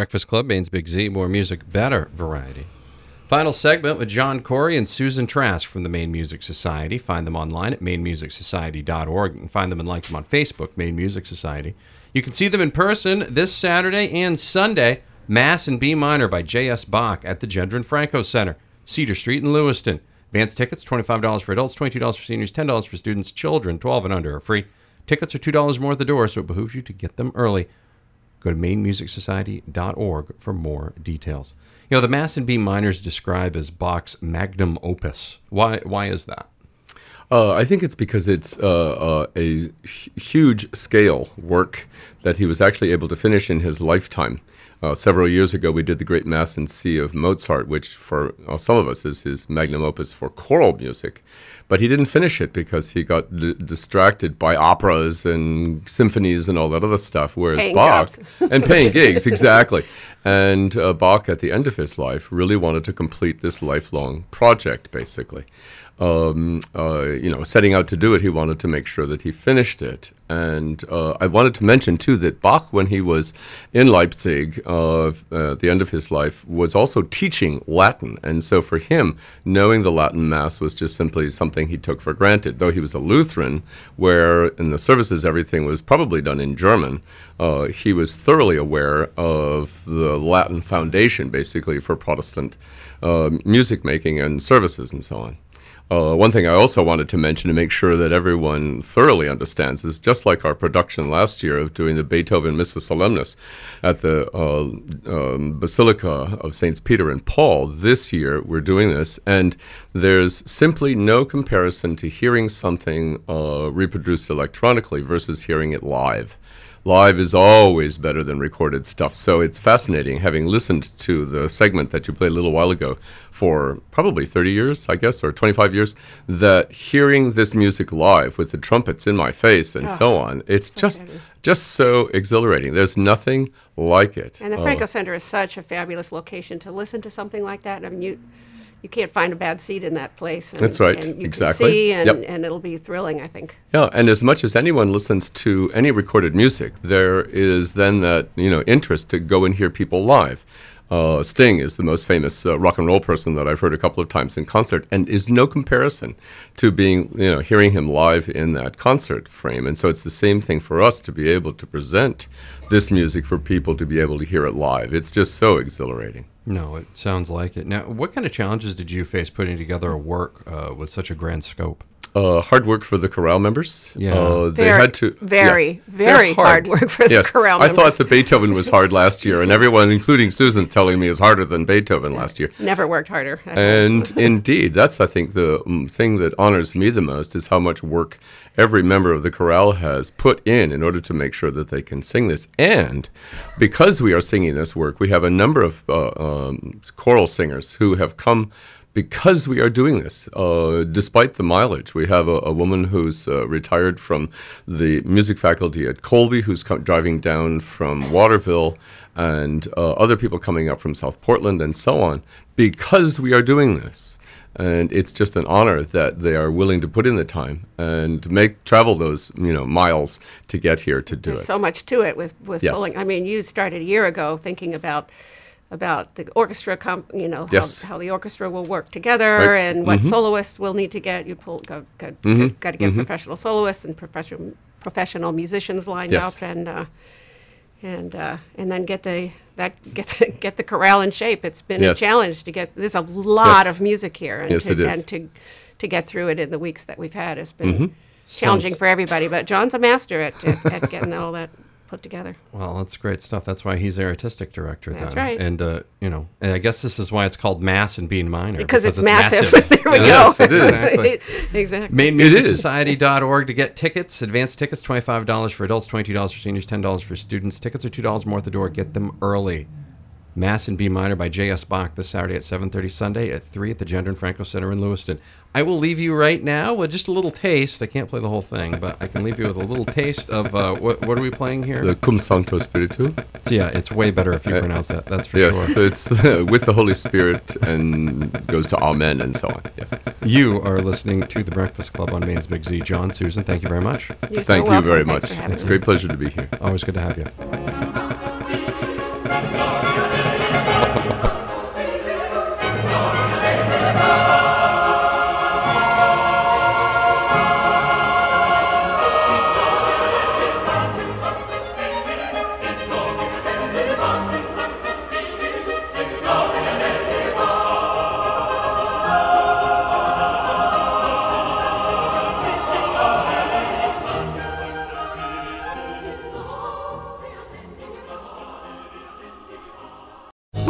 Breakfast 0.00 0.28
Club, 0.28 0.46
Maine's 0.46 0.70
Big 0.70 0.88
Z, 0.88 1.10
more 1.10 1.28
music, 1.28 1.70
better 1.70 2.08
variety. 2.14 2.64
Final 3.28 3.52
segment 3.52 3.98
with 3.98 4.08
John 4.08 4.40
Corrie 4.40 4.78
and 4.78 4.88
Susan 4.88 5.26
Trask 5.26 5.68
from 5.68 5.82
the 5.82 5.90
Maine 5.90 6.10
Music 6.10 6.42
Society. 6.42 6.96
Find 6.96 7.26
them 7.26 7.36
online 7.36 7.74
at 7.74 7.80
mainemusicsociety.org. 7.80 9.34
You 9.34 9.40
can 9.40 9.48
find 9.50 9.70
them 9.70 9.78
and 9.78 9.86
like 9.86 10.04
them 10.04 10.16
on 10.16 10.24
Facebook, 10.24 10.74
Maine 10.74 10.96
Music 10.96 11.26
Society. 11.26 11.74
You 12.14 12.22
can 12.22 12.32
see 12.32 12.48
them 12.48 12.62
in 12.62 12.70
person 12.70 13.26
this 13.28 13.54
Saturday 13.54 14.10
and 14.22 14.40
Sunday, 14.40 15.02
Mass 15.28 15.68
in 15.68 15.76
B 15.76 15.94
Minor 15.94 16.28
by 16.28 16.40
J.S. 16.40 16.86
Bach 16.86 17.22
at 17.22 17.40
the 17.40 17.46
Gendron 17.46 17.84
Franco 17.84 18.22
Center, 18.22 18.56
Cedar 18.86 19.14
Street 19.14 19.42
in 19.44 19.52
Lewiston. 19.52 20.00
Advance 20.28 20.54
tickets, 20.54 20.82
$25 20.82 21.42
for 21.42 21.52
adults, 21.52 21.74
$22 21.74 22.16
for 22.16 22.22
seniors, 22.22 22.52
$10 22.52 22.86
for 22.86 22.96
students. 22.96 23.32
Children, 23.32 23.78
12 23.78 24.06
and 24.06 24.14
under, 24.14 24.36
are 24.36 24.40
free. 24.40 24.64
Tickets 25.06 25.34
are 25.34 25.38
$2 25.38 25.78
more 25.78 25.92
at 25.92 25.98
the 25.98 26.06
door, 26.06 26.26
so 26.26 26.40
it 26.40 26.46
behooves 26.46 26.74
you 26.74 26.80
to 26.80 26.94
get 26.94 27.18
them 27.18 27.32
early. 27.34 27.68
Go 28.40 28.50
to 28.50 28.56
mainemusicsociety.org 28.56 30.34
for 30.38 30.52
more 30.52 30.94
details. 31.02 31.54
You 31.88 31.96
know, 31.96 32.00
the 32.00 32.08
Mass 32.08 32.36
and 32.36 32.46
B 32.46 32.58
minors 32.58 33.02
describe 33.02 33.54
as 33.56 33.70
Bach's 33.70 34.20
magnum 34.22 34.78
opus. 34.82 35.38
Why, 35.50 35.80
why 35.84 36.06
is 36.06 36.26
that? 36.26 36.48
Uh, 37.30 37.52
I 37.52 37.64
think 37.64 37.82
it's 37.82 37.94
because 37.94 38.26
it's 38.26 38.58
uh, 38.58 38.92
uh, 38.92 39.26
a 39.36 39.70
huge 39.84 40.74
scale 40.74 41.28
work 41.38 41.88
that 42.22 42.38
he 42.38 42.46
was 42.46 42.60
actually 42.60 42.90
able 42.90 43.06
to 43.08 43.16
finish 43.16 43.48
in 43.50 43.60
his 43.60 43.80
lifetime. 43.80 44.40
Uh, 44.82 44.94
several 44.94 45.28
years 45.28 45.52
ago, 45.52 45.70
we 45.70 45.82
did 45.82 45.98
the 45.98 46.04
Great 46.06 46.24
Mass 46.24 46.56
in 46.56 46.66
C 46.66 46.96
of 46.96 47.14
Mozart, 47.14 47.68
which 47.68 47.88
for 47.88 48.34
uh, 48.48 48.56
some 48.56 48.78
of 48.78 48.88
us 48.88 49.04
is 49.04 49.24
his 49.24 49.48
magnum 49.48 49.84
opus 49.84 50.14
for 50.14 50.30
choral 50.30 50.74
music. 50.76 51.22
But 51.68 51.80
he 51.80 51.86
didn't 51.86 52.06
finish 52.06 52.40
it 52.40 52.52
because 52.52 52.90
he 52.90 53.04
got 53.04 53.36
d- 53.36 53.54
distracted 53.54 54.38
by 54.38 54.56
operas 54.56 55.24
and 55.24 55.88
symphonies 55.88 56.48
and 56.48 56.58
all 56.58 56.70
that 56.70 56.82
other 56.82 56.98
stuff. 56.98 57.36
Whereas 57.36 57.60
Paying 57.60 57.74
Bach 57.74 58.10
and 58.50 58.64
paying 58.64 58.90
gigs 58.90 59.26
exactly. 59.26 59.84
And 60.24 60.76
uh, 60.76 60.94
Bach, 60.94 61.28
at 61.28 61.40
the 61.40 61.52
end 61.52 61.66
of 61.66 61.76
his 61.76 61.98
life, 61.98 62.32
really 62.32 62.56
wanted 62.56 62.82
to 62.84 62.92
complete 62.92 63.40
this 63.42 63.62
lifelong 63.62 64.24
project, 64.30 64.90
basically. 64.90 65.44
Um, 66.00 66.62
uh, 66.74 67.02
you 67.02 67.28
know, 67.30 67.42
setting 67.42 67.74
out 67.74 67.86
to 67.88 67.96
do 67.96 68.14
it, 68.14 68.22
he 68.22 68.30
wanted 68.30 68.58
to 68.60 68.68
make 68.68 68.86
sure 68.86 69.06
that 69.06 69.22
he 69.22 69.32
finished 69.32 69.82
it. 69.82 70.12
And 70.30 70.82
uh, 70.88 71.14
I 71.20 71.26
wanted 71.26 71.54
to 71.56 71.64
mention 71.64 71.98
too 71.98 72.16
that 72.18 72.40
Bach, 72.40 72.72
when 72.72 72.86
he 72.86 73.02
was 73.02 73.34
in 73.74 73.88
Leipzig 73.88 74.62
uh, 74.64 75.08
uh, 75.08 75.52
at 75.52 75.60
the 75.60 75.68
end 75.68 75.82
of 75.82 75.90
his 75.90 76.10
life, 76.10 76.48
was 76.48 76.74
also 76.74 77.02
teaching 77.02 77.62
Latin. 77.66 78.16
And 78.22 78.42
so 78.42 78.62
for 78.62 78.78
him, 78.78 79.18
knowing 79.44 79.82
the 79.82 79.92
Latin 79.92 80.28
Mass 80.28 80.58
was 80.58 80.74
just 80.74 80.96
simply 80.96 81.28
something 81.30 81.68
he 81.68 81.76
took 81.76 82.00
for 82.00 82.14
granted. 82.14 82.60
Though 82.60 82.72
he 82.72 82.80
was 82.80 82.94
a 82.94 82.98
Lutheran, 82.98 83.62
where 83.96 84.46
in 84.46 84.70
the 84.70 84.78
services 84.78 85.24
everything 85.26 85.66
was 85.66 85.82
probably 85.82 86.22
done 86.22 86.40
in 86.40 86.56
German, 86.56 87.02
uh, 87.38 87.64
he 87.64 87.92
was 87.92 88.16
thoroughly 88.16 88.56
aware 88.56 89.10
of 89.18 89.84
the 89.84 90.16
Latin 90.16 90.62
foundation, 90.62 91.28
basically, 91.28 91.78
for 91.78 91.94
Protestant 91.94 92.56
uh, 93.02 93.30
music 93.44 93.84
making 93.84 94.18
and 94.18 94.42
services 94.42 94.92
and 94.92 95.04
so 95.04 95.18
on. 95.18 95.36
Uh, 95.90 96.14
one 96.14 96.30
thing 96.30 96.46
I 96.46 96.54
also 96.54 96.84
wanted 96.84 97.08
to 97.08 97.16
mention 97.16 97.48
to 97.48 97.54
make 97.54 97.72
sure 97.72 97.96
that 97.96 98.12
everyone 98.12 98.80
thoroughly 98.80 99.28
understands 99.28 99.84
is 99.84 99.98
just 99.98 100.24
like 100.24 100.44
our 100.44 100.54
production 100.54 101.10
last 101.10 101.42
year 101.42 101.58
of 101.58 101.74
doing 101.74 101.96
the 101.96 102.04
Beethoven 102.04 102.56
Missa 102.56 102.78
Solemnis 102.78 103.34
at 103.82 103.98
the 103.98 104.30
uh, 104.32 104.70
um, 105.10 105.58
Basilica 105.58 106.38
of 106.40 106.54
Saints 106.54 106.78
Peter 106.78 107.10
and 107.10 107.26
Paul. 107.26 107.66
This 107.66 108.12
year 108.12 108.40
we're 108.40 108.60
doing 108.60 108.90
this, 108.90 109.18
and 109.26 109.56
there's 109.92 110.48
simply 110.48 110.94
no 110.94 111.24
comparison 111.24 111.96
to 111.96 112.08
hearing 112.08 112.48
something 112.48 113.20
uh, 113.28 113.72
reproduced 113.72 114.30
electronically 114.30 115.00
versus 115.00 115.42
hearing 115.42 115.72
it 115.72 115.82
live 115.82 116.38
live 116.84 117.18
is 117.18 117.34
always 117.34 117.98
better 117.98 118.24
than 118.24 118.38
recorded 118.38 118.86
stuff. 118.86 119.14
So 119.14 119.40
it's 119.40 119.58
fascinating 119.58 120.18
having 120.20 120.46
listened 120.46 120.96
to 121.00 121.26
the 121.26 121.48
segment 121.48 121.90
that 121.90 122.08
you 122.08 122.14
played 122.14 122.32
a 122.32 122.34
little 122.34 122.52
while 122.52 122.70
ago 122.70 122.96
for 123.30 123.80
probably 123.90 124.24
30 124.24 124.50
years, 124.50 124.88
I 124.88 124.96
guess, 124.96 125.22
or 125.22 125.30
25 125.32 125.74
years, 125.74 125.94
that 126.26 126.72
hearing 126.72 127.32
this 127.32 127.54
music 127.54 127.92
live 127.92 128.38
with 128.38 128.50
the 128.50 128.58
trumpets 128.58 129.06
in 129.06 129.16
my 129.16 129.30
face 129.30 129.76
and 129.76 129.90
so 129.90 130.16
ah, 130.16 130.24
on, 130.24 130.42
it's 130.46 130.70
just 130.70 131.00
fabulous. 131.00 131.22
just 131.42 131.66
so 131.68 132.08
exhilarating. 132.08 132.74
There's 132.74 132.96
nothing 132.96 133.52
like 133.76 134.16
it. 134.16 134.40
And 134.40 134.52
the 134.52 134.58
Franco 134.58 134.84
oh. 134.84 134.86
Center 134.86 135.12
is 135.12 135.22
such 135.22 135.58
a 135.58 135.62
fabulous 135.62 136.12
location 136.12 136.58
to 136.60 136.72
listen 136.72 137.02
to 137.02 137.10
something 137.10 137.42
like 137.42 137.62
that. 137.62 137.84
I 137.84 137.90
mean, 137.90 138.02
you 138.02 138.20
you 138.82 138.88
can't 138.88 139.10
find 139.10 139.32
a 139.32 139.36
bad 139.36 139.60
seat 139.60 139.84
in 139.84 139.94
that 139.94 140.16
place. 140.16 140.52
And, 140.52 140.60
That's 140.60 140.80
right. 140.80 141.04
And 141.04 141.20
you 141.20 141.26
Exactly. 141.26 141.64
can 141.66 141.72
see, 141.72 141.92
and, 141.92 142.06
Yep. 142.06 142.24
and 142.28 142.44
it'll 142.44 142.58
be 142.60 142.76
thrilling, 142.76 143.20
I 143.20 143.26
think. 143.26 143.58
Yeah, 143.74 143.88
and 143.92 144.08
as 144.08 144.22
much 144.22 144.42
as 144.44 144.56
anyone 144.56 144.92
listens 144.92 145.28
to 145.30 145.70
any 145.74 145.90
recorded 145.90 146.34
music, 146.34 146.72
there 146.82 147.20
is 147.22 147.74
then 147.74 148.00
that 148.00 148.28
you 148.36 148.50
know 148.50 148.62
interest 148.66 149.10
to 149.10 149.18
go 149.18 149.44
and 149.44 149.54
hear 149.54 149.70
people 149.70 150.04
live. 150.04 150.44
Uh, 150.90 151.22
Sting 151.22 151.60
is 151.60 151.76
the 151.76 151.84
most 151.84 152.04
famous 152.04 152.44
uh, 152.44 152.58
rock 152.58 152.78
and 152.78 152.86
roll 152.86 152.98
person 152.98 153.36
that 153.36 153.46
I've 153.46 153.60
heard 153.60 153.74
a 153.74 153.78
couple 153.78 154.02
of 154.02 154.08
times 154.08 154.36
in 154.36 154.44
concert, 154.44 154.86
and 154.90 155.08
is 155.08 155.28
no 155.28 155.46
comparison 155.46 156.16
to 156.56 156.72
being, 156.72 157.10
you 157.16 157.30
know, 157.30 157.38
hearing 157.38 157.70
him 157.70 157.88
live 157.88 158.28
in 158.28 158.54
that 158.54 158.76
concert 158.76 159.28
frame. 159.28 159.66
And 159.68 159.78
so 159.78 159.88
it's 159.88 160.02
the 160.02 160.10
same 160.10 160.40
thing 160.40 160.58
for 160.58 160.82
us 160.82 160.98
to 161.00 161.12
be 161.12 161.28
able 161.28 161.52
to 161.52 161.66
present 161.66 162.26
this 162.70 162.90
music 162.90 163.24
for 163.24 163.38
people 163.38 163.76
to 163.76 163.86
be 163.86 164.00
able 164.00 164.18
to 164.18 164.24
hear 164.24 164.44
it 164.44 164.54
live. 164.54 164.92
It's 164.92 165.12
just 165.12 165.36
so 165.36 165.58
exhilarating. 165.58 166.24
No, 166.44 166.74
it 166.74 166.86
sounds 166.94 167.30
like 167.30 167.56
it. 167.56 167.66
Now, 167.66 167.82
what 167.82 168.12
kind 168.12 168.26
of 168.26 168.32
challenges 168.32 168.74
did 168.74 168.90
you 168.90 169.04
face 169.04 169.30
putting 169.30 169.56
together 169.56 169.92
a 169.92 169.98
work 169.98 170.42
uh, 170.46 170.74
with 170.74 170.88
such 170.88 171.10
a 171.10 171.14
grand 171.14 171.44
scope? 171.44 171.84
Uh, 172.12 172.40
hard 172.40 172.66
work 172.66 172.82
for 172.82 172.98
the 172.98 173.08
chorale 173.08 173.38
members. 173.38 173.92
Yeah. 173.94 174.14
uh, 174.14 174.48
they 174.50 174.64
Very- 174.64 174.80
had 174.80 174.94
to 174.94 175.16
very, 175.20 175.70
yeah, 175.70 175.80
very 175.86 176.32
hard 176.34 176.66
work 176.66 176.90
for 176.90 177.06
the 177.06 177.14
yes. 177.14 177.30
chorale 177.30 177.60
members. 177.60 177.78
I 177.78 177.82
thought 177.82 177.98
that 177.98 178.08
Beethoven 178.08 178.52
was 178.52 178.68
hard 178.68 178.92
last 178.92 179.24
year, 179.24 179.42
and 179.42 179.52
everyone, 179.52 179.92
including 179.92 180.32
Susan, 180.32 180.66
telling 180.66 180.98
me 180.98 181.06
is 181.06 181.20
harder 181.20 181.44
than 181.44 181.64
Beethoven 181.64 182.12
last 182.14 182.40
year. 182.40 182.50
Never 182.58 182.86
worked 182.88 183.08
harder. 183.08 183.40
And 183.46 184.10
indeed, 184.16 184.74
that's 184.74 185.00
I 185.00 185.06
think 185.06 185.34
the 185.34 185.62
um, 185.64 185.86
thing 185.86 186.16
that 186.16 186.34
honors 186.36 186.74
me 186.74 186.90
the 186.90 187.00
most 187.00 187.36
is 187.36 187.46
how 187.46 187.60
much 187.60 187.80
work 187.82 188.18
every 188.56 188.82
member 188.82 189.12
of 189.12 189.22
the 189.22 189.30
chorale 189.30 189.72
has 189.72 190.10
put 190.10 190.44
in 190.46 190.72
in 190.72 190.82
order 190.82 191.00
to 191.00 191.14
make 191.14 191.32
sure 191.32 191.52
that 191.52 191.68
they 191.68 191.80
can 191.80 192.02
sing 192.02 192.26
this. 192.26 192.48
And 192.58 193.08
because 193.58 194.02
we 194.02 194.12
are 194.12 194.20
singing 194.20 194.56
this 194.56 194.74
work, 194.74 194.98
we 194.98 195.10
have 195.10 195.22
a 195.22 195.30
number 195.30 195.62
of 195.62 195.84
uh, 195.88 196.10
um, 196.16 196.80
choral 196.96 197.28
singers 197.28 197.74
who 197.74 197.94
have 197.94 198.16
come 198.16 198.50
because 198.92 199.46
we 199.46 199.60
are 199.60 199.70
doing 199.70 200.02
this, 200.02 200.28
uh, 200.34 200.84
despite 200.90 201.34
the 201.34 201.42
mileage. 201.42 201.94
We 201.94 202.06
have 202.08 202.26
a, 202.28 202.40
a 202.42 202.52
woman 202.52 202.84
who's 202.84 203.28
uh, 203.28 203.46
retired 203.48 204.00
from 204.00 204.30
the 204.66 205.00
music 205.02 205.38
faculty 205.38 205.86
at 205.86 206.02
Colby, 206.02 206.40
who's 206.42 206.62
co- 206.64 206.78
driving 206.78 207.20
down 207.20 207.60
from 207.60 208.10
Waterville, 208.12 208.76
and 209.14 209.66
uh, 209.76 209.92
other 209.92 210.16
people 210.16 210.38
coming 210.38 210.68
up 210.68 210.80
from 210.80 210.94
South 210.94 211.20
Portland, 211.20 211.62
and 211.62 211.74
so 211.76 212.00
on, 212.02 212.22
because 212.56 213.20
we 213.20 213.32
are 213.32 213.42
doing 213.42 213.80
this. 213.80 214.18
And 214.56 214.92
it's 214.92 215.12
just 215.12 215.36
an 215.36 215.46
honor 215.46 215.82
that 215.82 216.20
they 216.20 216.34
are 216.34 216.50
willing 216.50 216.80
to 216.80 216.88
put 216.88 217.06
in 217.06 217.14
the 217.14 217.24
time 217.24 217.66
and 217.78 218.28
make 218.28 218.62
travel 218.64 218.96
those 218.96 219.30
you 219.38 219.52
know 219.52 219.64
miles 219.64 220.18
to 220.48 220.58
get 220.58 220.80
here 220.80 221.00
to 221.00 221.14
do 221.14 221.30
There's 221.30 221.42
it. 221.42 221.44
so 221.46 221.56
much 221.56 221.86
to 221.86 222.02
it 222.02 222.16
with 222.16 222.34
with 222.44 222.60
Yes. 222.60 222.74
pulling. 222.74 222.96
I 222.98 223.04
mean, 223.04 223.26
you 223.26 223.42
started 223.42 223.80
a 223.80 223.84
year 223.84 224.06
ago 224.06 224.36
thinking 224.36 224.74
about 224.74 225.08
about 225.70 226.14
the 226.16 226.28
orchestra, 226.34 226.76
comp, 226.76 227.10
you 227.14 227.28
know, 227.28 227.42
how, 227.42 227.48
Yes. 227.52 227.82
how 227.82 227.96
the 227.98 228.10
orchestra 228.10 228.50
will 228.50 228.64
work 228.64 228.88
together 228.90 229.38
Right. 229.38 229.60
and 229.60 229.86
what 229.86 230.02
soloists 230.02 230.58
we'll 230.58 230.74
need 230.74 230.90
to 230.92 231.00
get. 231.00 231.26
You 231.26 231.36
pull, 231.36 231.60
go, 231.60 231.84
go, 231.98 232.10
got 232.60 232.72
to 232.72 232.76
get 232.78 232.94
professional 232.94 233.36
soloists 233.36 233.84
and 233.84 233.96
professional 233.96 234.52
professional 234.80 235.32
musicians 235.32 235.86
lined 235.86 236.10
Yes. 236.12 236.36
up, 236.36 236.42
and 236.42 236.66
uh, 236.68 236.84
and 237.82 238.14
uh, 238.16 238.36
and 238.56 238.70
then 238.70 238.84
get 238.84 239.02
the 239.04 239.30
that 239.56 239.72
get 239.94 240.06
the, 240.08 240.26
get 240.40 240.56
the 240.56 240.62
chorale 240.64 241.00
in 241.02 241.10
shape. 241.10 241.44
It's 241.44 241.62
been 241.62 241.82
Yes. 241.82 241.98
a 241.98 242.00
challenge 242.00 242.44
to 242.44 242.52
get. 242.52 242.74
There's 242.74 242.94
a 242.94 243.00
lot 243.02 243.66
of 243.66 243.80
music 243.80 244.16
here, 244.16 244.40
and 244.40 244.50
Yes, 244.50 244.64
to, 244.64 244.72
it 244.72 244.80
is. 244.80 244.88
and 244.88 245.06
to 245.08 245.28
to 245.78 245.88
get 245.88 246.06
through 246.06 246.28
it 246.28 246.40
in 246.40 246.50
the 246.50 246.58
weeks 246.58 246.84
that 246.84 246.98
we've 246.98 247.14
had 247.14 247.38
has 247.38 247.52
been 247.52 247.94
challenging 248.28 248.72
Sounds- 248.72 248.78
for 248.78 248.86
everybody. 248.86 249.28
But 249.28 249.46
John's 249.46 249.72
a 249.74 249.78
master 249.78 250.20
at, 250.20 250.44
at, 250.44 250.66
at 250.72 250.90
getting 250.90 251.12
all 251.14 251.32
that 251.32 251.48
put 251.90 252.02
together. 252.02 252.36
Well, 252.52 252.78
that's 252.78 252.96
great 252.96 253.20
stuff. 253.20 253.44
That's 253.44 253.64
why 253.64 253.76
he's 253.76 253.96
the 253.96 254.04
artistic 254.04 254.52
director. 254.52 254.92
That's 254.92 255.14
then. 255.14 255.24
right. 255.24 255.40
And 255.40 255.60
uh, 255.60 255.80
you 256.00 256.08
know, 256.08 256.28
and 256.40 256.52
I 256.52 256.58
guess 256.58 256.80
this 256.82 257.00
is 257.00 257.10
why 257.10 257.26
it's 257.26 257.36
called 257.36 257.62
Mass 257.62 257.98
and 257.98 258.08
Being 258.08 258.30
Minor 258.30 258.58
because 258.58 258.84
it's, 258.84 259.02
massive. 259.02 259.50
there 259.68 259.92
we 259.92 259.98
go. 259.98 260.04
Yes, 260.04 260.40
it 260.40 260.52
is. 260.52 260.70
Exactly. 260.70 261.60
exactly. 261.60 261.98
MaineMusicSociety.org 261.98 263.48
to 263.48 263.54
get 263.54 263.74
tickets. 263.74 264.22
Advance 264.22 264.54
tickets, 264.54 264.82
$25 264.84 265.52
for 265.52 265.64
adults, 265.64 265.88
$22 265.88 266.32
for 266.32 266.38
seniors, 266.38 266.66
$10 266.66 267.02
for 267.02 267.16
students. 267.16 267.58
Tickets 267.58 267.84
are 267.84 267.90
$2 267.90 268.24
more 268.24 268.38
at 268.38 268.44
the 268.44 268.50
door. 268.50 268.68
Get 268.68 268.94
them 268.94 269.18
early. 269.20 269.66
Mass 270.36 270.68
in 270.68 270.76
B 270.76 270.88
minor 270.88 271.16
by 271.16 271.28
J.S. 271.28 271.64
Bach 271.64 271.96
this 271.96 272.08
Saturday 272.08 272.36
at 272.36 272.42
7.30, 272.42 272.90
Sunday 272.90 273.32
at 273.32 273.42
3 273.42 273.72
at 273.72 273.78
the 273.78 273.84
Gendron 273.84 274.16
Franco 274.16 274.44
Center 274.44 274.70
in 274.70 274.80
Lewiston. 274.80 275.20
I 275.52 275.62
will 275.64 275.78
leave 275.78 275.98
you 275.98 276.14
right 276.14 276.40
now 276.40 276.74
with 276.74 276.92
just 276.92 277.08
a 277.08 277.10
little 277.12 277.32
taste. 277.32 277.82
I 277.82 277.86
can't 277.86 278.08
play 278.08 278.20
the 278.20 278.28
whole 278.28 278.40
thing, 278.40 278.78
but 278.78 278.96
I 279.02 279.08
can 279.08 279.24
leave 279.24 279.40
you 279.40 279.48
with 279.48 279.56
a 279.56 279.64
little 279.64 279.84
taste 279.84 280.30
of 280.30 280.54
uh, 280.54 280.76
what, 280.76 281.04
what 281.06 281.18
are 281.18 281.20
we 281.20 281.30
playing 281.30 281.64
here? 281.64 281.84
The 281.84 281.96
Cum 281.96 282.18
Sancto 282.18 282.60
Spiritu. 282.62 283.12
yeah, 283.50 283.66
it's 283.66 283.90
way 283.90 284.12
better 284.12 284.32
if 284.32 284.46
you 284.46 284.52
pronounce 284.60 284.86
that. 284.88 285.06
That's 285.06 285.26
for 285.26 285.38
Yes, 285.38 285.72
sure. 285.72 285.84
it's 285.86 286.08
with 286.50 286.66
the 286.66 286.72
Holy 286.72 286.94
Spirit 286.94 287.56
and 287.66 288.30
goes 288.46 288.68
to 288.68 288.76
Amen 288.76 289.20
and 289.20 289.36
so 289.36 289.48
on. 289.48 289.62
Yes. 289.76 289.92
You 290.24 290.60
are 290.62 290.80
listening 290.80 291.22
to 291.22 291.42
The 291.42 291.50
Breakfast 291.50 291.94
Club 291.94 292.10
on 292.14 292.24
Maine's 292.24 292.46
Big 292.46 292.64
Z. 292.64 292.82
John, 292.82 293.10
Susan, 293.10 293.42
thank 293.42 293.64
you 293.64 293.68
very 293.68 293.80
much. 293.82 294.08
You're 294.30 294.44
so 294.44 294.52
Thank 294.54 294.66
you 294.66 294.70
welcome. 294.70 294.88
very 294.88 295.04
Thanks 295.04 295.30
much. 295.30 295.46
for 295.46 295.52
It's 295.52 295.62
a 295.64 295.66
great 295.66 295.82
pleasure 295.82 296.06
to 296.06 296.16
be 296.16 296.28
here. 296.28 296.48
Always 296.60 296.84
good 296.84 296.94
to 296.94 297.00
have 297.00 297.18
you. 297.18 297.26